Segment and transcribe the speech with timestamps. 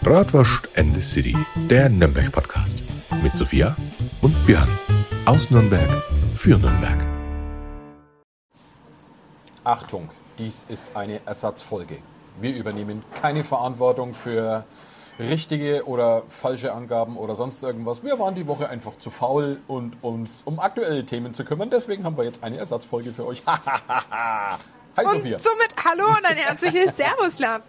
[0.00, 1.36] Bratwurst and the City,
[1.68, 2.84] der Nürnberg-Podcast.
[3.20, 3.76] Mit Sophia
[4.22, 4.68] und Björn.
[5.24, 5.88] Aus Nürnberg
[6.36, 7.04] für Nürnberg.
[9.64, 10.08] Achtung,
[10.38, 11.98] dies ist eine Ersatzfolge.
[12.40, 14.64] Wir übernehmen keine Verantwortung für
[15.18, 18.04] richtige oder falsche Angaben oder sonst irgendwas.
[18.04, 21.70] Wir waren die Woche einfach zu faul und uns um aktuelle Themen zu kümmern.
[21.70, 23.42] Deswegen haben wir jetzt eine Ersatzfolge für euch.
[24.98, 25.38] Hi Und Sophia.
[25.38, 27.62] somit hallo und ein herzliches Servusland.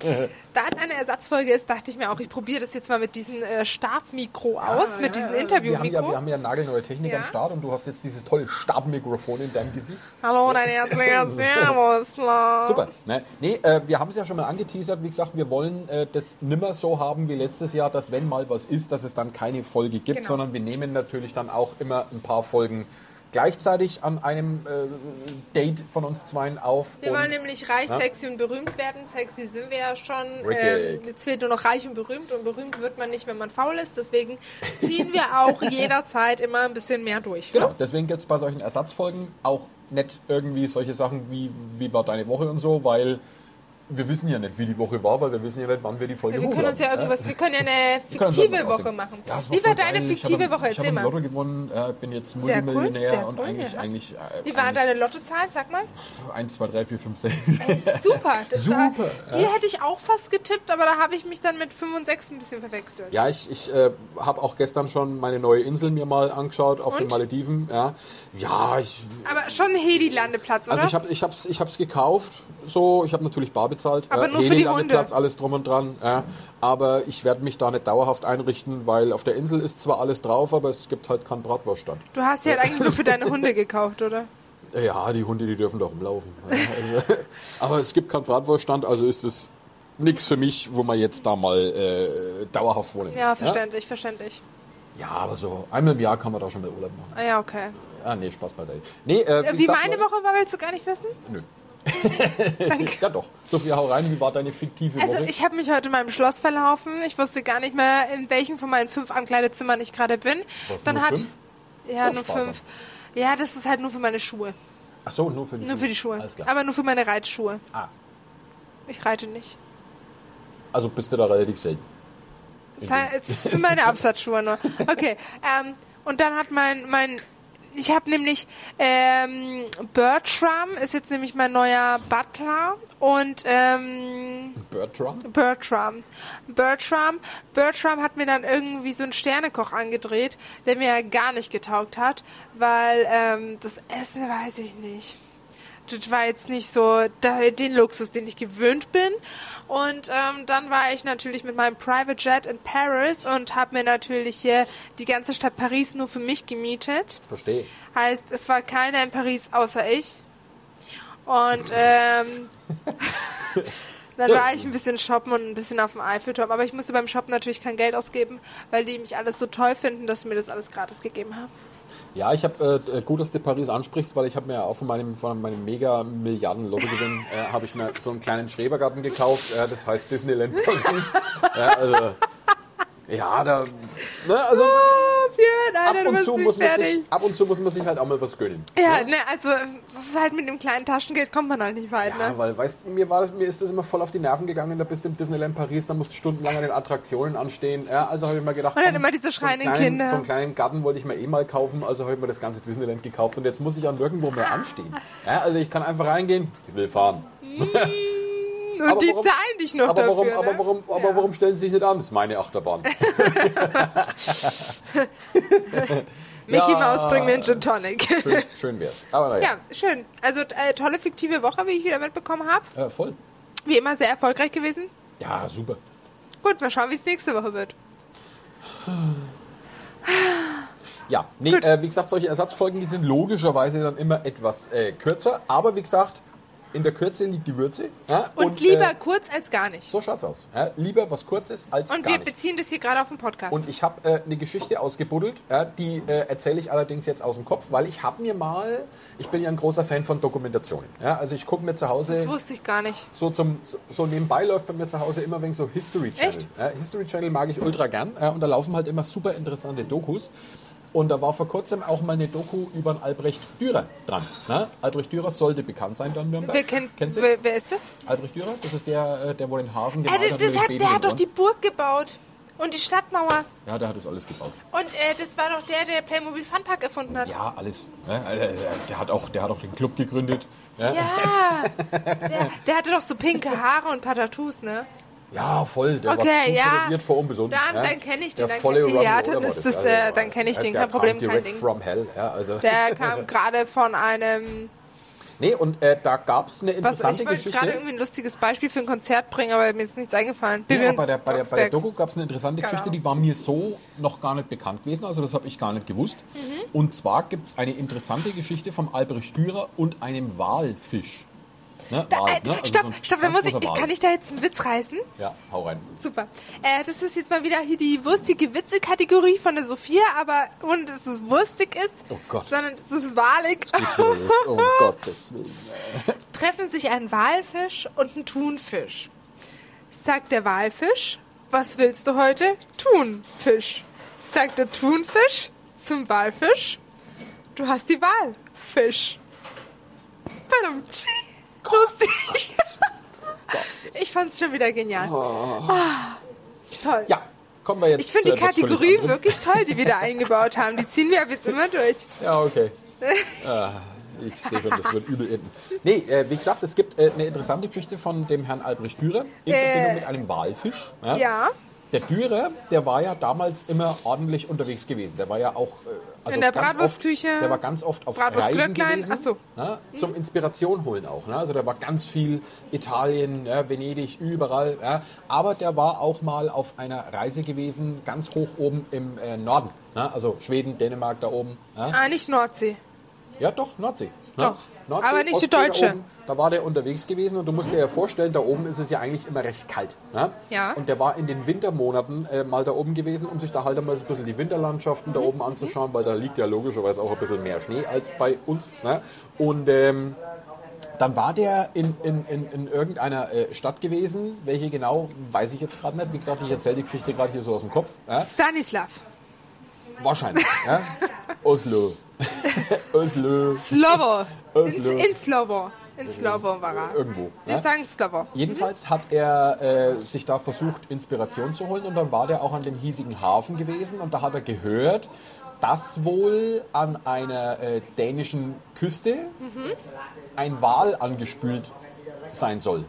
[0.53, 3.13] Da es eine Ersatzfolge ist, dachte ich mir auch, ich probiere das jetzt mal mit
[3.13, 6.09] diesem äh, Stabmikro aus, Ah, mit diesem ja, Wir haben, ja, Interviewmikro.
[6.09, 7.19] wir haben ja nagelneue Technik Ja.
[7.19, 9.99] am Start und du hast jetzt dieses tolle Stabmikrofon in deinem Gesicht.
[10.23, 12.67] Hallo und ein herzliches Servusland.
[12.67, 12.87] Super.
[13.05, 13.23] Ne?
[13.39, 15.03] Nee, äh, wir haben es ja schon mal angeteasert.
[15.03, 18.49] Wie gesagt, wir wollen äh, das nimmer so haben wie letztes Jahr, dass wenn mal
[18.49, 20.27] was ist, dass es dann keine Folge gibt, Genau.
[20.29, 22.87] sondern wir nehmen natürlich dann auch immer ein paar Folgen
[23.31, 24.87] gleichzeitig an einem äh,
[25.55, 26.97] Date von uns zweien auf.
[27.01, 27.97] Wir wollen nämlich reich, Ja.
[27.97, 29.05] sexy und berühmt werden.
[29.05, 30.15] Sexy sind wir ja schon.
[30.51, 32.31] Ähm, jetzt fehlt nur noch reich und berühmt.
[32.31, 33.97] Und berühmt wird man nicht, wenn man faul ist.
[33.97, 34.37] Deswegen
[34.79, 37.51] ziehen wir auch jederzeit immer ein bisschen mehr durch.
[37.51, 37.75] Genau, Ne?
[37.79, 42.27] deswegen gibt es bei solchen Ersatzfolgen auch nicht irgendwie solche Sachen wie, wie war deine
[42.27, 43.19] Woche und so, weil
[43.89, 46.07] wir wissen ja nicht, wie die Woche war, weil wir wissen ja nicht, wann wir
[46.07, 48.67] die Folge Ja, wir können uns ja hochladen, irgendwas, wir können ja eine können fiktive
[48.67, 49.23] Woche machen.
[49.27, 50.11] Ja, es Wie war deine geil.
[50.11, 50.69] Ich fiktive habe- Woche?
[50.71, 51.03] Ich Erzähl habe mal.
[51.03, 53.79] Lotto gewonnen, äh, bin jetzt Sehr cool, Multimillionär sehr und cool, eigentlich, ja.
[53.79, 55.47] eigentlich, äh, Wie war eigentlich deine Lottozahl?
[55.53, 55.83] Sag mal.
[56.33, 57.35] 1, 2, 3, 4, 5, 6.
[58.03, 58.33] Super.
[58.49, 58.91] Das Super, War,
[59.33, 59.53] die ja.
[59.53, 62.31] hätte ich auch fast getippt, aber da habe ich mich dann mit 5 und 6
[62.31, 63.11] ein bisschen verwechselt.
[63.13, 66.95] Ja, ich, ich äh, habe auch gestern schon meine neue Insel mir mal angeschaut auf
[66.95, 67.11] den Und?
[67.11, 67.67] Malediven.
[67.71, 67.93] Ja,
[68.37, 70.75] ja ich, Aber schon ein Heli-Landeplatz, oder?
[70.75, 72.31] also ich habe ich hab's, ich hab's gekauft,
[72.67, 74.05] so, ich habe natürlich bar bezahlt.
[74.09, 75.05] Aber ja, nur für die Hunde.
[75.11, 75.95] alles drum und dran.
[76.03, 76.23] Ja,
[76.61, 80.21] aber ich werde mich da nicht dauerhaft einrichten, weil auf der Insel ist zwar alles
[80.21, 82.01] drauf, aber es gibt halt keinen Bratwurststand.
[82.13, 84.25] du hast sie halt eigentlich nur für deine Hunde gekauft, oder?
[84.71, 86.31] Ja, die Hunde, die dürfen da rumlaufen.
[86.47, 87.13] Ja, also,
[87.59, 89.47] aber es gibt keinen Bratwurststand, also ist es
[89.97, 93.11] nichts für mich, wo man jetzt da mal äh, dauerhaft wohnen.
[93.17, 94.43] Ja, verständlich, verständlich.
[94.99, 97.13] Ja, aber so einmal im Jahr kann man da schon mal Urlaub machen.
[97.15, 97.69] Ah, ja, okay.
[98.03, 98.81] Ah, nee, Spaß beiseite.
[99.05, 101.07] Nee, äh, Wie gesagt, meine Leute- Woche war, willst du gar nicht wissen?
[101.29, 101.41] Nö.
[102.59, 102.97] Danke.
[103.01, 103.25] Ja doch.
[103.45, 104.09] Sophia, hau rein.
[104.11, 105.25] Wie war deine fiktive Also Woche?
[105.25, 106.93] ich habe mich heute in meinem Schloss verlaufen.
[107.05, 110.41] Ich wusste gar nicht mehr, in welchem von meinen fünf Ankleidezimmern ich gerade bin.
[110.69, 111.29] Was, Dann nur hat fünf?
[111.87, 112.43] ja Ist nur sparsam.
[112.45, 112.61] fünf.
[113.15, 114.53] Ja, das ist halt nur für meine Schuhe.
[115.05, 116.19] Ach so, nur für die Nur für die Schuhe.
[116.19, 116.47] Alles klar.
[116.47, 117.59] Aber nur für meine Reitschuhe.
[117.73, 117.87] ah,
[118.87, 119.57] Ich reite nicht.
[120.73, 121.81] also bist du da relativ selten.
[122.79, 124.57] Das heißt, es ist für meine Absatzschuhe nur.
[124.89, 125.17] Okay.
[125.43, 125.73] Ähm,
[126.05, 127.17] und dann hat mein, mein
[127.75, 128.47] ich habe nämlich
[128.77, 135.19] ähm, Bertram ist jetzt nämlich mein neuer Butler und ähm, Bertram?
[135.31, 136.03] Bertram.
[136.47, 137.19] Bertram.
[137.53, 141.97] Bertram hat mir dann irgendwie so einen Sternekoch angedreht, der mir ja gar nicht getaugt
[141.97, 142.23] hat,
[142.55, 145.17] weil ähm, das Essen weiß ich nicht.
[145.91, 149.11] Das war jetzt nicht so da, den Luxus, den ich gewöhnt bin.
[149.67, 153.83] Und ähm, dann war ich natürlich mit meinem Private Jet in Paris und habe mir
[153.83, 154.65] natürlich hier
[154.97, 157.21] die ganze Stadt Paris nur für mich gemietet.
[157.27, 157.65] Verstehe.
[157.93, 160.15] Heißt, es war keiner in Paris außer ich.
[161.25, 162.49] Und ähm,
[164.17, 166.51] dann war ich ein bisschen shoppen und ein bisschen auf dem Eiffelturm.
[166.51, 168.39] Aber ich musste beim Shoppen natürlich kein Geld ausgeben,
[168.71, 171.51] weil die mich alles so toll finden, dass sie mir das alles gratis gegeben haben.
[172.15, 174.87] Ja, ich habe äh, gut, dass du Paris ansprichst, weil ich habe mir auch von
[174.87, 179.55] meinem, von meinem mega Milliarden Lottogewinn äh, habe ich mir so einen kleinen Schrebergarten gekauft.
[179.55, 181.13] Äh, das heißt Disneyland Paris.
[181.55, 181.95] ja, also,
[183.07, 183.65] ja, da,
[184.27, 184.63] ne, also
[185.71, 186.85] Björn, ab und zu muss man fertig.
[186.95, 188.63] sich, ab und zu muss man sich halt auch mal was gönnen.
[188.77, 192.13] Ja, ne, also das ist halt mit dem kleinen Taschengeld kommt man halt nicht weit,
[192.19, 192.37] Ja, ne?
[192.37, 194.77] weil, weißt du, mir, war das, mir ist das immer voll auf die Nerven gegangen,
[194.77, 197.87] da bist du im Disneyland Paris, da musst du stundenlang an den Attraktionen anstehen.
[197.89, 199.83] Ja, also habe ich mir gedacht, Und dann komm, immer diese so einen schreienden kleinen,
[199.85, 200.07] Kinder.
[200.09, 202.39] So einen kleinen Garten wollte ich mir eh mal kaufen, also habe ich mir das
[202.39, 204.93] ganze Disneyland gekauft und jetzt muss ich an nirgendwo mehr anstehen.
[205.25, 207.23] Ja, also ich kann einfach reingehen, ich will fahren.
[208.79, 210.59] Und aber die warum- zahlen dich noch aber warum, dafür, aber, ne?
[210.59, 211.15] warum, aber Ja.
[211.15, 211.97] warum stellen sie sich nicht an?
[211.97, 212.81] Das ist meine Achterbahn.
[216.47, 216.79] Mickey Ja.
[216.79, 218.07] Mouse bringt mir einen Gin Tonic.
[218.23, 219.03] Schön, schön wär's.
[219.11, 220.05] Aber naja, Ja, schön.
[220.21, 222.65] Also äh, tolle fiktive Woche, wie ich wieder mitbekommen habe.
[222.87, 223.13] äh, voll.
[223.65, 224.85] Wie immer sehr erfolgreich gewesen.
[225.19, 225.75] Ja, super.
[226.41, 227.75] Gut, mal schauen, wie es nächste Woche wird.
[231.09, 235.41] Ja, nee, äh, wie gesagt, solche Ersatzfolgen, die sind logischerweise dann immer etwas äh, kürzer,
[235.47, 236.13] aber wie gesagt,
[236.73, 237.89] in der Kürze liegt die Würze.
[238.07, 238.29] Ja?
[238.35, 239.89] Und, lieber Äh, kurz als gar nicht.
[239.89, 240.47] so schaut's aus.
[240.53, 240.69] Ja?
[240.77, 242.25] Lieber was Kurzes als Und gar wir nicht.
[242.33, 243.51] beziehen das hier gerade auf den Podcast.
[243.53, 247.35] Und ich habe äh, eine Geschichte ausgebuddelt, ja, die äh, erzähle ich allerdings jetzt aus
[247.35, 248.83] dem Kopf, weil ich habe mir mal,
[249.17, 250.87] ich bin ja ein großer Fan von Dokumentationen.
[251.01, 253.07] Also ich gucke mir zu das Hause, wusste ich gar nicht.
[253.13, 256.45] so zum so, so nebenbei läuft bei mir zu Hause immer wegen so History Channel.
[256.77, 260.29] History Channel mag ich ultra gern und da laufen halt immer super interessante Dokus.
[260.91, 264.25] Und da war vor kurzem auch mal eine Doku über einen Albrecht Dürer dran.
[264.47, 264.67] Ne?
[264.81, 266.53] Albrecht Dürer sollte bekannt sein dann Nürnberg.
[266.55, 267.21] Wer kennt, Kennst du?
[267.21, 267.81] wer, wer ist das?
[268.07, 268.55] Albrecht Dürer?
[268.61, 270.41] Das ist der, äh, der wo den Hasen Äh, gemalt das, hat.
[270.41, 272.17] das dem hat der hat doch die Burg gebaut.
[272.57, 273.45] Und die Stadtmauer.
[273.67, 274.51] Ja, der hat das alles gebaut.
[274.73, 277.29] Und äh, das war doch der, der Playmobil Funpark erfunden hat.
[277.29, 277.89] Ja, alles.
[278.05, 278.21] Ne?
[278.29, 278.55] Äh, äh,
[278.89, 280.45] Der, hat auch, der hat auch den Club gegründet.
[280.77, 281.63] Ja, Ja,
[282.27, 284.85] der, der hatte doch so pinke Haare und ein paar Tattoos, ne?
[285.31, 285.99] Ja voll.
[285.99, 286.99] Der Okay, war zu ja.
[286.99, 287.51] vor unbesonnen.
[287.51, 287.89] Dann- ja?
[287.89, 290.47] dann kenn ich den, Der dann volle ich- ja, dann ist das, äh, dann kenn
[290.47, 291.55] ich den, kein Problem, kam kein Ding.
[291.55, 292.07] from hell.
[292.15, 292.57] Ja, also.
[292.59, 294.69] Der kam gerade von einem.
[295.41, 297.57] Nee, und äh, da gab es eine Was, interessante ich wollte Geschichte.
[297.57, 300.65] gerade irgendwie ein lustiges Beispiel für ein Konzert bringen, aber mir ist nichts eingefallen.
[300.69, 301.69] Ja, bei der, bei, der, bei der.
[301.69, 302.69] Doku gab es eine interessante Genau.
[302.71, 305.71] Geschichte, die war mir so noch gar nicht bekannt gewesen, also das habe ich gar
[305.71, 306.17] nicht gewusst.
[306.33, 306.39] Mhm.
[306.73, 311.23] Und zwar gibt es eine interessante Geschichte vom Albrecht Dürer und einem Walfisch.
[311.91, 312.05] Ne?
[312.09, 312.51] Da, Wal, äh, ne?
[312.51, 313.73] Also stopp, so stopp, da muss ich, Wal.
[313.73, 314.99] kann ich da jetzt einen Witz reißen?
[315.17, 315.79] Ja, hau rein.
[316.03, 316.27] Super.
[316.61, 320.85] Äh, das ist jetzt mal wieder hier die wurstige Witze-Kategorie von der Sophia, aber ohne
[320.85, 322.47] dass es wurstig ist, Oh Gott.
[322.47, 323.65] sondern es ist wahlig.
[324.47, 325.51] Oh Gottes Willen.
[326.31, 329.09] Treffen sich ein Walfisch und ein Thunfisch.
[330.05, 331.19] Sagt der Walfisch,
[331.51, 332.55] was willst du heute?
[332.77, 333.83] Thunfisch.
[334.31, 335.49] Sagt der Thunfisch
[335.83, 336.77] zum Walfisch,
[337.55, 339.17] du hast die Wahl, Fisch.
[340.47, 341.05] Verdammt.
[341.71, 342.55] Lustig.
[343.99, 345.09] Ich fand's schon wieder genial.
[345.09, 346.17] Ah,
[346.83, 347.03] toll.
[347.07, 347.23] Ja,
[347.63, 350.77] kommen wir jetzt Ich finde die Kategorie wirklich toll, die wir da eingebaut haben.
[350.77, 351.95] Die ziehen wir ab jetzt immer durch.
[352.21, 352.69] Ja, okay.
[353.47, 353.71] ah,
[354.25, 355.49] ich sehe schon, das wird übel enden.
[355.83, 359.25] Nee, äh, wie gesagt, es gibt äh, eine interessante Geschichte von dem Herrn Albrecht Dürer
[359.45, 360.91] in Äh, Verbindung mit einem Walfisch.
[361.03, 361.17] Ja?
[361.17, 361.49] Ja.
[361.91, 365.17] Der Dürer, der war ja damals immer ordentlich unterwegs gewesen.
[365.17, 365.89] Der war ja auch äh,
[366.23, 369.21] also In der Bratwurstküche, der war ganz oft auf Bratwurst Reisen Glöcklein, gewesen.
[369.21, 369.37] so.
[369.55, 369.79] Ne?
[369.97, 371.25] Zum Inspiration holen auch.
[371.25, 371.35] Ne?
[371.35, 372.41] Also der war ganz viel
[372.71, 374.77] Italien, ja, Venedig, überall.
[374.81, 375.01] Ja?
[375.27, 379.71] Aber der war auch mal auf einer Reise gewesen, ganz hoch oben im äh, Norden.
[379.95, 380.13] Ne?
[380.13, 381.57] Also Schweden, Dänemark da oben.
[381.75, 381.91] Ja?
[381.91, 382.75] Ah, nicht Nordsee.
[383.39, 384.09] Ja, doch, Nordsee.
[384.37, 384.43] Ne?
[384.45, 384.55] Doch.
[384.87, 385.85] Nordsee, Aber nicht die Ostsee da deutsche.
[385.91, 388.79] oben, Da war der unterwegs gewesen und du musst dir ja vorstellen, da oben ist
[388.79, 389.95] es ja eigentlich immer recht kalt.
[390.13, 390.31] Ne?
[390.49, 390.73] Ja.
[390.73, 393.83] Und der war in den Wintermonaten äh, mal da oben gewesen, um sich da halt
[393.85, 395.13] mal so ein bisschen die Winterlandschaften Mhm.
[395.15, 398.37] da oben anzuschauen, weil da liegt ja logischerweise auch ein bisschen mehr Schnee als bei
[398.47, 398.69] uns.
[398.83, 399.01] Ne?
[399.37, 400.15] Und ähm,
[400.97, 405.61] dann war der in, in, in, in irgendeiner äh, Stadt gewesen, welche genau, weiß ich
[405.61, 406.11] jetzt gerade nicht.
[406.13, 407.89] Wie gesagt, ich erzähle die Geschichte gerade hier so aus dem Kopf.
[408.07, 408.21] Ja?
[408.21, 408.89] Stanislav.
[410.01, 410.45] Wahrscheinlich.
[410.65, 410.81] ja?
[411.43, 411.93] Oslo.
[412.93, 413.55] Oslo.
[413.55, 414.25] Slovo.
[414.53, 414.91] In, Oslo.
[414.91, 415.71] in Slovo.
[415.97, 416.95] In Slovo war er.
[416.95, 417.31] Irgendwo.
[417.45, 417.61] Wir ne?
[417.61, 418.27] sagen Slovo.
[418.33, 422.53] Jedenfalls hat er äh, sich da versucht, Inspiration zu holen und dann war der auch
[422.53, 425.09] an dem hiesigen Hafen gewesen und da hat er gehört,
[425.61, 429.17] dass wohl an einer äh, dänischen Küste
[430.35, 431.65] ein Wal angespült
[432.31, 432.85] sein soll.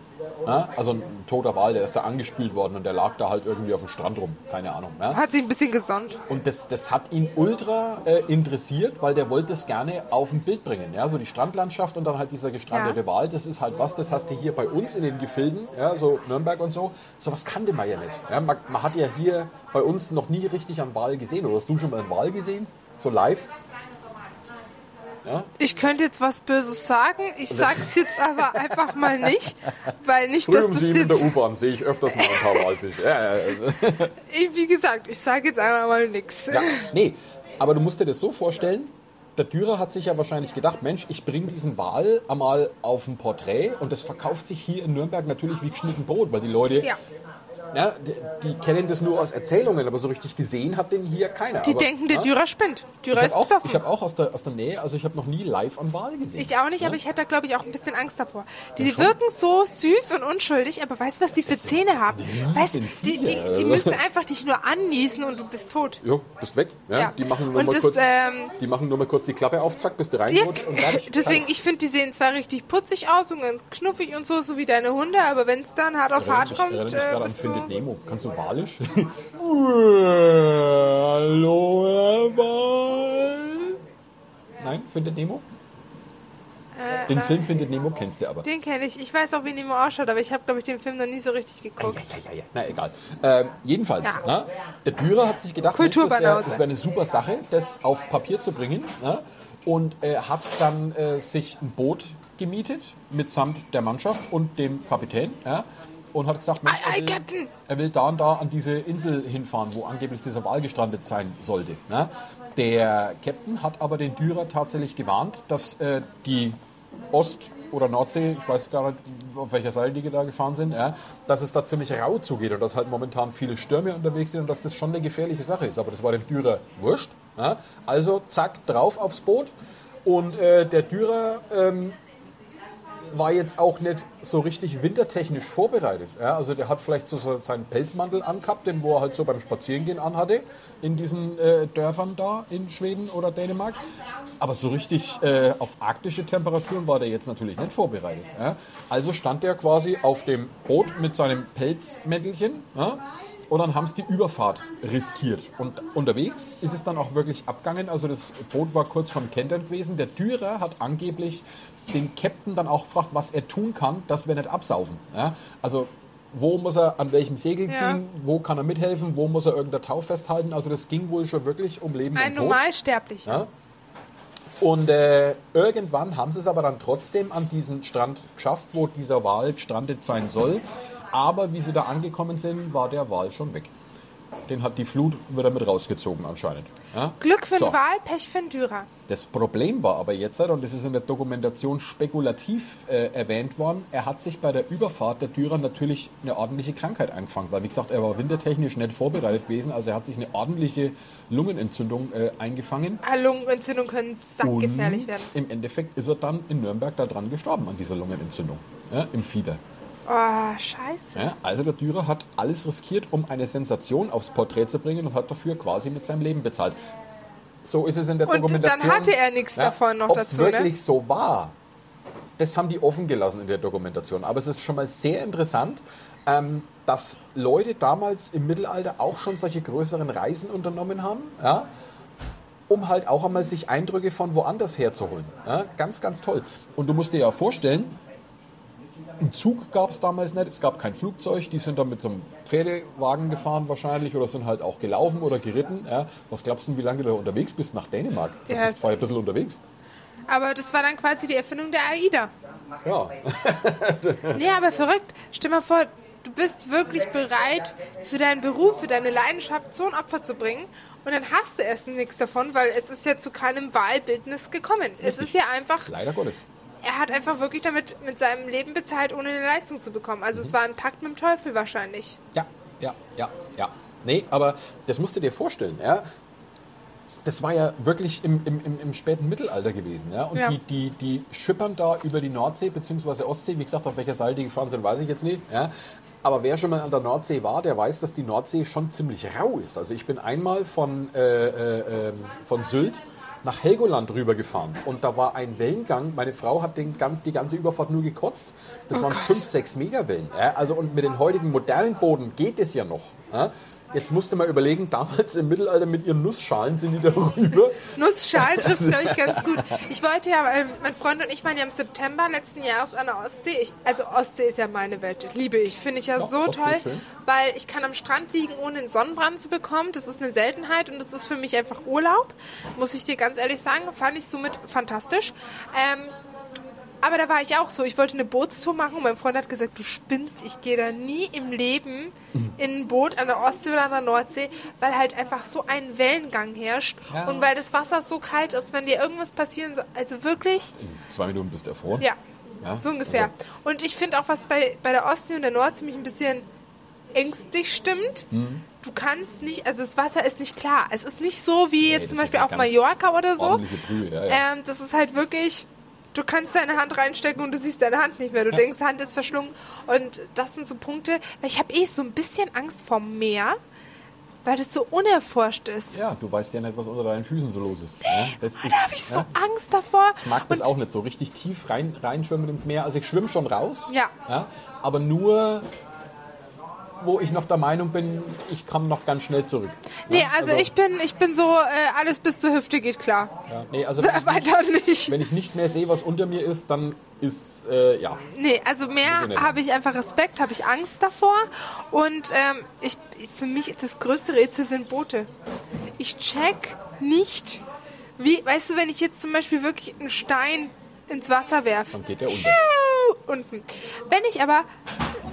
[0.47, 0.69] Ja?
[0.77, 3.75] Also ein toter Wal, der ist da angespült worden und der lag da halt irgendwie
[3.75, 4.37] auf dem Strand rum.
[4.51, 4.93] Keine Ahnung.
[5.01, 5.15] Ja?
[5.15, 6.19] Hat sich ein bisschen gesonnt.
[6.29, 10.41] Und das, das hat ihn ultra äh, interessiert, weil der wollte es gerne auf ein
[10.41, 10.95] Bild bringen.
[10.95, 11.09] Ja?
[11.09, 13.07] So die Strandlandschaft und dann halt dieser gestrandete Ja.
[13.07, 15.95] Wal, das ist halt was, das hast du hier bei uns in den Gefilden, ja,
[15.97, 16.93] so Nürnberg und so.
[17.19, 18.11] Sowas kannte man ja nicht.
[18.31, 18.41] Ja?
[18.41, 21.47] Man, man hat ja hier bei uns noch nie richtig einen Wal gesehen.
[21.47, 22.67] Oder hast du schon mal einen Wal gesehen?
[22.99, 23.47] So live?
[25.25, 25.45] Ja?
[25.59, 27.23] Ich könnte jetzt was Böses sagen.
[27.39, 29.55] Ich sag's jetzt aber einfach mal nicht,
[30.05, 31.21] weil nicht, Früh dass um das sieben in der.
[31.21, 33.03] U-Bahn sehe ich öfters mal ein paar Walfische.
[33.03, 33.43] Ja, ja.
[34.33, 36.47] Ich- Wie gesagt, ich sage jetzt einfach mal nichts.
[36.47, 36.61] Ja,
[36.93, 37.15] nee,
[37.59, 38.89] aber du musst dir das so vorstellen,
[39.39, 43.17] der Dürer hat sich ja wahrscheinlich gedacht, Mensch, ich bringe diesen Wal einmal auf ein
[43.17, 46.85] Porträt und das verkauft sich hier in Nürnberg natürlich wie geschnitten Brot, weil die Leute,
[46.85, 46.99] Ja.
[47.75, 48.15] Ja, die,
[48.49, 51.61] die kennen das nur aus Erzählungen, aber so richtig gesehen hat den hier keiner.
[51.61, 52.85] Die aber, denken, der ja, Dürer spinnt.
[53.05, 53.71] Dürer Ich ist habe auch, besoffen.
[53.71, 55.93] ich hab auch aus, der, aus der Nähe, also ich habe noch nie live am
[55.93, 56.41] Wal gesehen.
[56.41, 56.89] Ich auch nicht, Ja?
[56.89, 58.45] aber ich hätte da, glaube ich, auch ein bisschen Angst davor.
[58.79, 62.19] Die, Ja, wirken so süß und unschuldig, aber weißt du, was die für Zähne haben?
[62.21, 66.01] riesen Weißt du, die, die, die müssen einfach dich nur anniesen und du bist tot.
[66.05, 66.69] Jo, bist weg.
[66.89, 67.13] Ja.
[67.17, 69.61] Die, machen nur Und mal das, kurz, ähm, die machen nur mal kurz die Klappe
[69.63, 70.79] auf, zack, bist du Ja, reingerutscht und
[71.15, 74.57] deswegen, ich finde, die sehen zwar richtig putzig aus und ganz knuffig und so, so
[74.57, 77.75] wie deine Hunde, aber wenn es dann hart auf hart kommt, äh, bist Findet du...
[77.75, 77.97] Nemo.
[78.07, 78.79] Kannst du Walisch?
[81.03, 83.75] Hallo, Herr Wal.
[84.65, 85.41] Nein, Findet Nemo?
[87.11, 88.43] Den Film Findet Nemo kennst du aber.
[88.43, 88.99] Den kenne ich.
[88.99, 91.19] Ich weiß auch, wie Nemo ausschaut, aber ich habe, glaube ich, den Film noch nie
[91.19, 91.97] so richtig Ja, geguckt.
[91.97, 92.45] ja, ja, ja.
[92.55, 92.91] Na, egal.
[93.23, 94.27] Ähm, jedenfalls, Ja.
[94.27, 94.45] ne,
[94.87, 98.41] der Dürer hat sich gedacht, Mensch, das wäre wär eine super Sache, das auf Papier
[98.41, 98.83] zu bringen.
[99.03, 99.19] Ne?
[99.67, 102.05] Und äh, hat dann äh, sich ein Boot
[102.39, 105.35] gemietet, mitsamt der Mannschaft und dem Kapitän.
[105.45, 105.65] Ja?
[106.13, 109.75] Und hat gesagt, Mensch, er, will, er will da und da an diese Insel hinfahren,
[109.75, 111.77] wo angeblich dieser Wal gestrandet sein sollte.
[111.89, 112.09] Ne?
[112.57, 116.53] Der Captain hat aber den Dürer tatsächlich gewarnt, dass äh, die
[117.73, 118.99] oder Nordsee, ich weiß gar nicht,
[119.37, 122.61] auf welcher Seite die da gefahren sind, ja, dass es da ziemlich rau zugeht und
[122.61, 125.79] dass halt momentan viele Stürme unterwegs sind und dass das schon eine gefährliche Sache ist.
[125.79, 127.11] Aber das war dem Dürer wurscht.
[127.39, 127.59] Ja.
[127.87, 129.47] Also zack, drauf aufs Boot.
[130.05, 131.93] Und äh, der Dürer ähm,
[133.15, 136.09] war jetzt auch nicht so richtig wintertechnisch vorbereitet.
[136.21, 139.41] Ja, also der hat vielleicht so seinen Pelzmantel angehabt, den wo er halt so beim
[139.41, 140.43] Spazierengehen anhatte
[140.83, 143.75] in diesen äh, Dörfern da in Schweden oder Dänemark.
[144.39, 148.25] Aber so richtig äh, auf arktische Temperaturen war der jetzt natürlich nicht vorbereitet.
[148.39, 148.57] Ja.
[148.89, 152.63] Also stand der quasi auf dem Boot mit seinem Pelzmäntelchen.
[152.75, 152.99] Ja,
[153.51, 155.41] und dann haben sie die Überfahrt riskiert.
[155.59, 157.89] Und unterwegs ist es dann auch wirklich abgegangen.
[157.89, 159.97] Also das Boot war kurz vom Kentern gewesen.
[159.97, 161.43] Der Dürer hat angeblich
[161.95, 164.97] den Captain dann auch gefragt, was er tun kann, dass wir nicht absaufen.
[165.15, 165.35] Ja?
[165.63, 165.89] Also
[166.33, 168.21] wo muss er an welchem Segel ziehen, ja.
[168.25, 170.53] wo kann er mithelfen, wo muss er irgendein Tau festhalten.
[170.53, 172.49] Also das ging wohl schon wirklich um Leben Ein und Tod.
[172.49, 173.33] Normalsterblicher.
[173.33, 173.47] Ja?
[174.61, 179.25] Und äh, irgendwann haben sie es aber dann trotzdem an diesen Strand geschafft, wo dieser
[179.25, 180.61] Wal gestrandet sein soll.
[181.13, 183.65] Aber wie sie da angekommen sind, war der Wal schon weg.
[184.49, 186.67] Den hat die Flut wieder mit rausgezogen anscheinend.
[186.95, 187.13] Ja?
[187.21, 187.73] Glück für den so.
[187.73, 188.85] Wal, Pech für den Dürer.
[189.09, 193.85] Das Problem war aber jetzt, und das ist in der Dokumentation spekulativ äh, erwähnt worden,
[193.91, 197.51] er hat sich bei der Überfahrt der Dürer natürlich eine ordentliche Krankheit eingefangen.
[197.51, 199.73] Weil, wie gesagt, er war wintertechnisch nicht vorbereitet gewesen.
[199.73, 200.93] Also er hat sich eine ordentliche
[201.29, 203.01] Lungenentzündung äh, eingefangen.
[203.03, 205.23] Ah, Lungenentzündung können sackgefährlich werden.
[205.35, 208.59] Im Endeffekt ist er dann in Nürnberg daran gestorben, an dieser Lungenentzündung.
[208.93, 209.57] Ja, Im Fieber.
[210.09, 211.19] Oh, scheiße.
[211.19, 215.15] Ja, also der Dürer hat alles riskiert, um eine Sensation aufs Porträt zu bringen und
[215.15, 216.75] hat dafür quasi mit seinem Leben bezahlt.
[217.63, 218.81] So ist es in der und Dokumentation.
[218.81, 220.21] Und dann hatte er nichts ja, davon noch dazu.
[220.21, 220.79] Ob es wirklich ne?
[220.79, 221.51] so war,
[222.39, 224.25] das haben die offen gelassen in der Dokumentation.
[224.25, 225.81] Aber es ist schon mal sehr interessant,
[226.27, 231.21] ähm, dass Leute damals im Mittelalter auch schon solche größeren Reisen unternommen haben.
[231.43, 231.67] Ja?
[232.71, 235.25] um halt auch einmal sich Eindrücke von woanders herzuholen.
[235.45, 236.43] Ja, ganz, ganz toll.
[236.77, 237.85] Und du musst dir ja vorstellen,
[239.21, 242.09] einen Zug gab es damals nicht, es gab kein Flugzeug, die sind dann mit so
[242.09, 245.87] einem Pferdewagen gefahren wahrscheinlich oder sind halt auch gelaufen oder geritten.
[245.89, 246.07] Ja.
[246.31, 248.33] Was glaubst du, wie lange du da unterwegs bist nach Dänemark?
[248.47, 249.61] Du bist ein bisschen unterwegs.
[250.27, 252.29] Aber das war dann quasi die Erfindung der AIDA.
[252.85, 253.11] Ja.
[254.37, 255.13] nee, aber verrückt.
[255.33, 255.87] Stell mal vor,
[256.23, 257.75] du bist wirklich bereit,
[258.05, 260.67] für deinen Beruf, für deine Leidenschaft so ein Opfer zu bringen.
[261.05, 264.83] Und dann hast du erst nichts davon, weil es ist ja zu keinem Wahlbildnis gekommen.
[264.83, 265.09] Richtig.
[265.09, 265.89] Es ist ja einfach.
[265.89, 266.35] Leider Gottes
[266.83, 270.23] er hat einfach wirklich damit mit seinem Leben bezahlt, ohne eine Leistung zu bekommen.
[270.23, 270.47] Also mhm.
[270.47, 272.19] es war ein Pakt mit dem Teufel wahrscheinlich.
[272.35, 272.47] Ja,
[272.81, 273.69] ja, ja, ja.
[274.05, 274.55] Nee, aber
[274.87, 276.03] das musst du dir vorstellen, ja.
[277.25, 280.25] Das war ja wirklich im, im, im, späten Mittelalter gewesen, ja.
[280.25, 280.49] Und ja.
[280.49, 283.25] Die, die, die schippern da über die Nordsee bzw.
[283.25, 285.71] Ostsee, wie gesagt, auf welcher Seite die gefahren sind, weiß ich jetzt nicht, ja.
[286.23, 289.27] Aber wer schon mal an der Nordsee war, der weiß, dass die Nordsee schon ziemlich
[289.39, 289.79] rau ist.
[289.79, 292.95] Also ich bin einmal von, äh, äh, ähm, von Sylt
[293.45, 296.13] nach Helgoland rübergefahren und da war ein Wellengang.
[296.15, 296.95] Meine Frau hat den,
[297.25, 298.55] die ganze Überfahrt nur gekotzt.
[298.89, 300.29] Das oh waren 5, 6 Meter Wellen.
[300.39, 303.03] Ja, also und mit den heutigen modernen Booten geht es ja noch.
[303.33, 303.51] Ja.
[303.93, 307.71] Jetzt musste mal überlegen, damals im Mittelalter mit ihren Nussschalen sind die da rüber.
[307.97, 309.59] Nussschalen trifft, glaube ich, ganz gut.
[309.91, 313.07] Ich wollte ja, äh, mein Freund und ich waren ja im September letzten Jahres an
[313.07, 313.59] der Ostsee.
[313.61, 315.77] Ich, also Ostsee ist ja meine Welt, liebe ich.
[315.77, 316.77] Finde ich ja, ja so toll,
[317.27, 319.91] weil ich kann am Strand liegen, ohne einen Sonnenbrand zu bekommen.
[319.93, 322.33] Das ist eine Seltenheit und das ist für mich einfach Urlaub.
[322.79, 325.33] Muss ich dir ganz ehrlich sagen, fand ich somit fantastisch.
[325.77, 326.09] Ähm,
[327.01, 327.85] aber da war ich auch so.
[327.85, 330.93] Ich wollte eine Bootstour machen und mein Freund hat gesagt, du spinnst, ich gehe da
[330.93, 332.53] nie im Leben mhm.
[332.59, 335.99] in ein Boot an der Ostsee oder an der Nordsee, weil halt einfach so ein
[335.99, 337.29] Wellengang herrscht ja.
[337.29, 339.85] und weil das Wasser so kalt ist, wenn dir irgendwas passieren soll.
[339.95, 340.73] Also wirklich.
[340.81, 342.03] In zwei Minuten bist du erfroren?
[342.03, 342.15] Ja.
[342.65, 342.79] ja.
[342.79, 343.25] So ungefähr.
[343.25, 343.35] Also.
[343.65, 346.43] Und ich finde auch, was bei, bei der Ostsee und der Nordsee mich ein bisschen
[347.15, 348.27] ängstlich stimmt.
[348.31, 348.63] Mhm.
[348.83, 350.87] Du kannst nicht, also das Wasser ist nicht klar.
[350.91, 353.61] Es ist nicht so wie nee, jetzt zum Beispiel auf Mallorca oder so.
[353.87, 354.53] Brühe, ja, ja.
[354.53, 355.67] Ähm, das ist halt wirklich
[356.15, 358.45] du kannst deine Hand reinstecken und du siehst deine Hand nicht mehr.
[358.45, 358.57] Du ja.
[358.57, 359.51] denkst, Hand ist verschlungen.
[359.87, 363.57] Und das sind so Punkte, weil ich habe eh so ein bisschen Angst vor Meer,
[364.45, 365.99] weil das so unerforscht ist.
[365.99, 367.99] Ja, du weißt ja nicht, was unter deinen Füßen so los ist.
[368.03, 369.27] Ja, das da habe ich so ja.
[369.35, 370.13] Angst davor.
[370.17, 372.85] Ich mag das und auch nicht so richtig tief rein, reinschwimmen ins Meer.
[372.85, 373.91] Also ich schwimme schon raus.
[373.93, 374.09] Ja.
[374.29, 374.47] ja
[374.83, 375.63] aber nur
[377.05, 379.71] wo ich noch der Meinung bin, ich komme noch ganz schnell zurück.
[380.09, 383.45] Nee, also, also, ich bin ich bin so, äh, alles bis zur Hüfte geht klar.
[383.51, 385.11] Ja, nee, also wenn Weiter nicht, nicht.
[385.11, 388.19] Wenn ich nicht mehr sehe, was unter mir ist, dann ist, äh, ja.
[388.37, 391.37] Nee, also mehr habe ich einfach Respekt, habe ich Angst davor.
[391.91, 392.97] Und ähm, ich,
[393.37, 395.27] für mich das größte Rätsel sind Boote.
[395.99, 397.61] Ich check nicht,
[398.19, 400.71] wie, weißt du, wenn ich jetzt zum Beispiel wirklich einen Stein
[401.09, 401.93] ins Wasser werfe.
[401.93, 402.51] Dann geht der unter.
[403.27, 403.63] Unten.
[404.09, 404.65] Wenn ich aber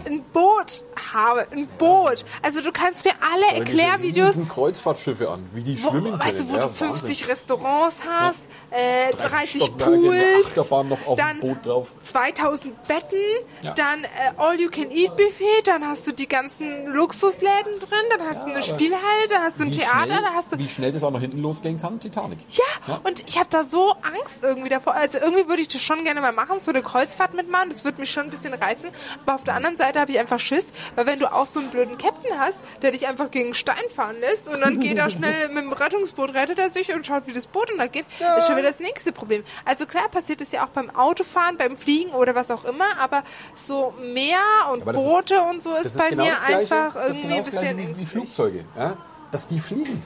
[0.05, 1.47] ein Boot habe.
[1.51, 2.25] Ein Boot.
[2.41, 6.19] Also du kannst mir alle Schau Erklärvideos riesen Kreuzfahrtschiffe an, wie die wo, schwimmen können.
[6.19, 7.27] weißt du, wo ja, du 50 Wahnsinn.
[7.27, 8.39] Restaurants hast,
[8.71, 11.91] äh, 30 Stockwerke, eine Pools, dann dem Boot drauf.
[12.03, 13.17] 2000 Betten,
[13.61, 13.73] Ja.
[13.73, 19.27] dann äh, All-You-Can-Eat-Buffet, dann hast du die ganzen Luxusläden drin, dann hast du eine Spielhalle,
[19.29, 20.57] dann hast du ein Theater, schnell, da hast du...
[20.57, 22.39] wie schnell das auch noch hinten losgehen kann, Titanic.
[22.49, 22.99] Ja, Ja.
[23.03, 24.93] und ich habe da so Angst irgendwie davor.
[24.95, 27.69] Also irgendwie würde ich das schon gerne mal machen, so eine Kreuzfahrt mitmachen.
[27.69, 28.89] Das würde mich schon ein bisschen reizen.
[29.25, 31.69] Aber auf der anderen Seite habe ich einfach Schiss, weil wenn du auch so einen
[31.69, 35.09] blöden Captain hast, der dich einfach gegen einen Stein fahren lässt und dann geht er
[35.09, 38.05] schnell mit dem Rettungsboot, rettet er sich und schaut, wie das Boot untergeht,
[38.37, 39.43] ist schon wieder das nächste Problem.
[39.63, 43.23] Also klar passiert es ja auch beim Autofahren, beim Fliegen oder was auch immer, aber
[43.55, 44.37] so Meer
[44.73, 47.11] und Aber das ist- Boote und so Das ist bei genau mir Gleiche, einfach das
[47.11, 48.05] ist irgendwie genau ein das Gleiche bisschen wie, wie.
[48.05, 48.65] Flugzeuge.
[48.77, 48.97] Ja?
[49.31, 50.03] Dass die fliegen.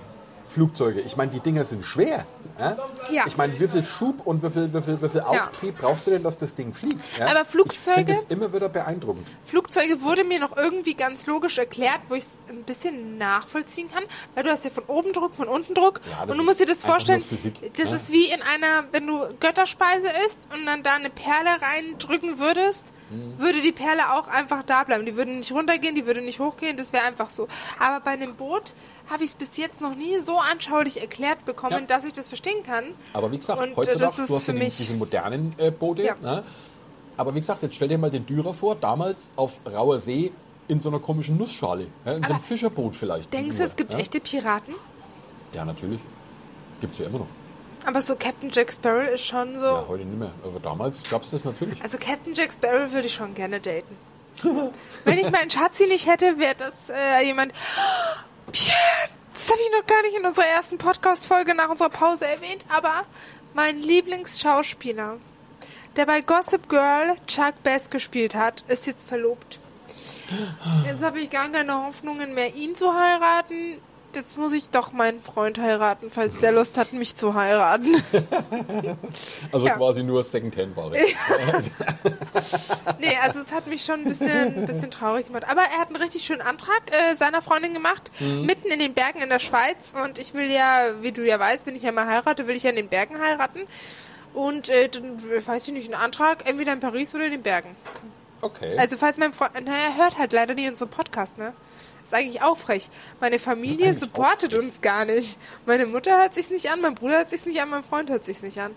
[0.51, 1.01] Flugzeuge.
[1.01, 2.25] Ich meine, die Dinger sind schwer.
[2.59, 2.77] Ja?
[3.09, 3.23] Ja.
[3.25, 6.11] Ich meine, wie viel Schub und wie viel, wie viel, wie viel Auftrieb brauchst du
[6.11, 6.99] denn, dass das Ding fliegt?
[7.17, 7.27] Ja?
[7.27, 9.25] Aber Flugzeuge- Ich es immer wieder beeindruckend.
[9.45, 14.03] Flugzeuge wurde mir noch irgendwie ganz logisch erklärt, wo ich es ein bisschen nachvollziehen kann,
[14.35, 16.65] weil du hast ja von oben Druck, von unten Druck Ja, und du musst dir
[16.65, 17.95] das vorstellen, Physik, das ne?
[17.95, 22.87] ist wie in einer, wenn du Götterspeise isst und dann da eine Perle reindrücken würdest,
[23.11, 23.39] Mhm.
[23.39, 25.05] würde die Perle auch einfach da bleiben.
[25.05, 27.47] Die würde nicht runtergehen, die würde nicht hochgehen, das wäre einfach so.
[27.79, 28.73] Aber bei einem Boot
[29.09, 31.81] habe ich es bis jetzt noch nie so anschaulich erklärt bekommen, Ja.
[31.81, 32.85] dass ich das verstehen kann.
[33.13, 35.53] Aber wie gesagt, Und, heutzutage, das ist du hast ja für die, mich- diese modernen
[35.57, 36.03] äh, Boote.
[36.03, 36.15] Ja.
[36.21, 36.43] Ne?
[37.17, 40.31] Aber wie gesagt, jetzt stell dir mal den Dürer vor, damals auf rauer See
[40.67, 41.87] in so einer komischen Nussschale.
[42.05, 42.11] Ja?
[42.13, 43.33] In so einem Aber Fischerboot vielleicht.
[43.33, 43.99] Denkst du, es gibt ja?
[43.99, 44.73] echte Piraten?
[45.53, 45.99] Ja, natürlich.
[46.79, 47.27] Gibt es ja immer noch.
[47.85, 49.65] Aber so Captain Jack Sparrow ist schon so.
[49.65, 50.31] Ja, heute nicht mehr.
[50.43, 51.81] Aber damals gab es das natürlich.
[51.81, 53.97] Also Captain Jack Sparrow würde ich schon gerne daten.
[55.03, 57.53] Wenn ich meinen Schatzi nicht hätte, wäre das äh, jemand.
[58.51, 58.75] Pierre,
[59.33, 63.05] das habe ich noch gar nicht in unserer ersten Podcast-Folge nach unserer Pause erwähnt, aber
[63.53, 65.17] mein Lieblingsschauspieler,
[65.95, 69.59] der bei Gossip Girl Chuck Bass gespielt hat, ist jetzt verlobt.
[70.85, 73.79] Jetzt habe ich gar keine Hoffnungen mehr, ihn zu heiraten.
[74.13, 78.03] Jetzt muss ich doch meinen Freund heiraten, falls der Lust hat, mich zu heiraten.
[79.51, 79.75] Also Ja.
[79.75, 80.97] quasi nur Secondhand-Ware.
[82.99, 85.45] Nee, also es hat mich schon ein bisschen, ein bisschen traurig gemacht.
[85.49, 88.45] Aber er hat einen richtig schönen Antrag äh, seiner Freundin gemacht, Mhm.
[88.45, 89.93] mitten in den Bergen in der Schweiz.
[90.03, 92.63] Und ich will ja, wie du ja weißt, wenn ich ja mal heirate, will ich
[92.63, 93.61] ja in den Bergen heiraten.
[94.33, 97.41] Und äh, dann, äh, weiß ich nicht, einen Antrag entweder in Paris oder in den
[97.43, 97.75] Bergen.
[98.41, 98.77] Okay.
[98.77, 101.53] Also falls mein Freund, naja, er hört halt leider nie unseren Podcast, ne?
[102.03, 102.89] Ist eigentlich auch frech.
[103.19, 105.37] Meine Familie supportet uns gar nicht.
[105.65, 108.23] Meine Mutter hört sich's nicht an, mein Bruder hört sich's nicht an, mein Freund hört
[108.25, 108.71] sich's nicht an.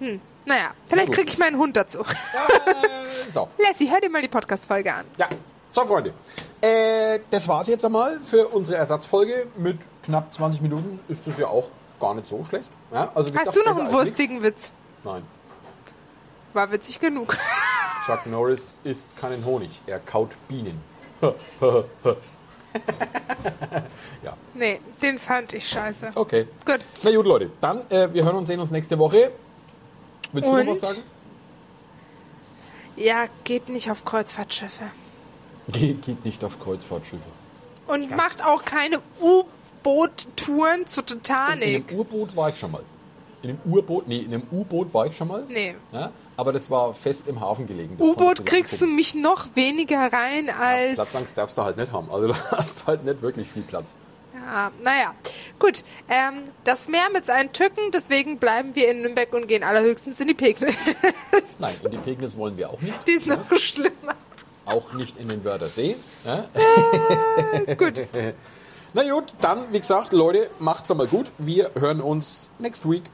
[0.00, 0.20] Hm.
[0.46, 2.00] Naja, vielleicht kriege ich meinen Hund dazu.
[2.00, 3.48] Äh, so.
[3.58, 5.04] Lassie, hör dir mal die Podcast-Folge an.
[5.18, 5.28] Ja.
[5.70, 6.14] So, Freunde.
[6.60, 9.48] Äh, das war's jetzt einmal für unsere Ersatzfolge.
[9.56, 12.68] Mit knapp 20 Minuten ist das ja auch gar nicht so schlecht.
[12.92, 14.54] Ja, also Hast gesagt, du noch einen wurstigen Witz?
[14.54, 14.72] nichts.
[15.04, 15.22] Nein.
[16.52, 17.36] War witzig genug.
[18.10, 19.80] Chuck Norris isst keinen Honig.
[19.86, 20.80] Er kaut Bienen.
[24.24, 26.12] ja, Nee, den fand ich scheiße.
[26.16, 26.48] okay.
[26.64, 26.80] Gut.
[27.02, 27.50] Na gut, Leute.
[27.60, 29.30] Dann, äh, wir hören und sehen uns nächste Woche.
[30.32, 30.64] Willst du Und?
[30.66, 31.02] noch was sagen?
[32.96, 34.84] Ja, geht nicht auf Kreuzfahrtschiffe.
[35.68, 37.22] Geht, geht nicht auf Kreuzfahrtschiffe.
[37.86, 41.90] Und macht auch keine U-Boot-Touren zur In Titanic.
[41.90, 42.82] einem U-Boot war ich schon mal.
[43.42, 45.44] In einem U-Boot, nee, in einem U-Boot war ich schon mal.
[45.48, 45.74] Nee.
[45.92, 47.96] Ja, aber das war fest im Hafen gelegen.
[47.98, 50.94] U-Boot kriegst du mich noch weniger rein Ja, als.
[50.94, 52.10] Platzangst darfst du halt nicht haben.
[52.10, 53.94] Also du hast halt nicht wirklich viel Platz.
[54.34, 55.14] Ja, naja.
[55.58, 55.84] Gut.
[56.08, 60.28] Ähm, das Meer mit seinen Tücken, deswegen bleiben wir in Nürnberg und gehen allerhöchstens in
[60.28, 60.74] die Pegnitz.
[61.58, 62.94] Nein, in die Pegnitz wollen wir auch nicht.
[63.06, 64.14] die ist noch schlimmer.
[64.66, 65.96] Auch nicht in den Wörthersee.
[66.24, 66.44] Ja?
[67.74, 67.94] Gut.
[68.92, 71.26] Na gut, dann, wie gesagt, Leute, macht's einmal gut.
[71.38, 73.04] Wir hören uns next week.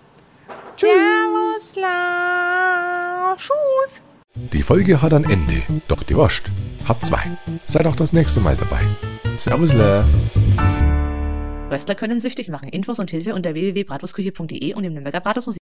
[1.77, 3.35] La.
[3.37, 4.03] Tschüss.
[4.35, 6.51] Die Folge hat ein Ende, doch die Wurst
[6.87, 7.23] hat zwei.
[7.67, 8.81] Seid auch das nächste Mal dabei.
[9.37, 10.05] Servus, la.
[11.71, 12.69] Röstler können süchtig machen.
[12.69, 15.66] Infos und Hilfe unter www.bratwurstküche.de und im Nürnberger Bratwurstmuseum.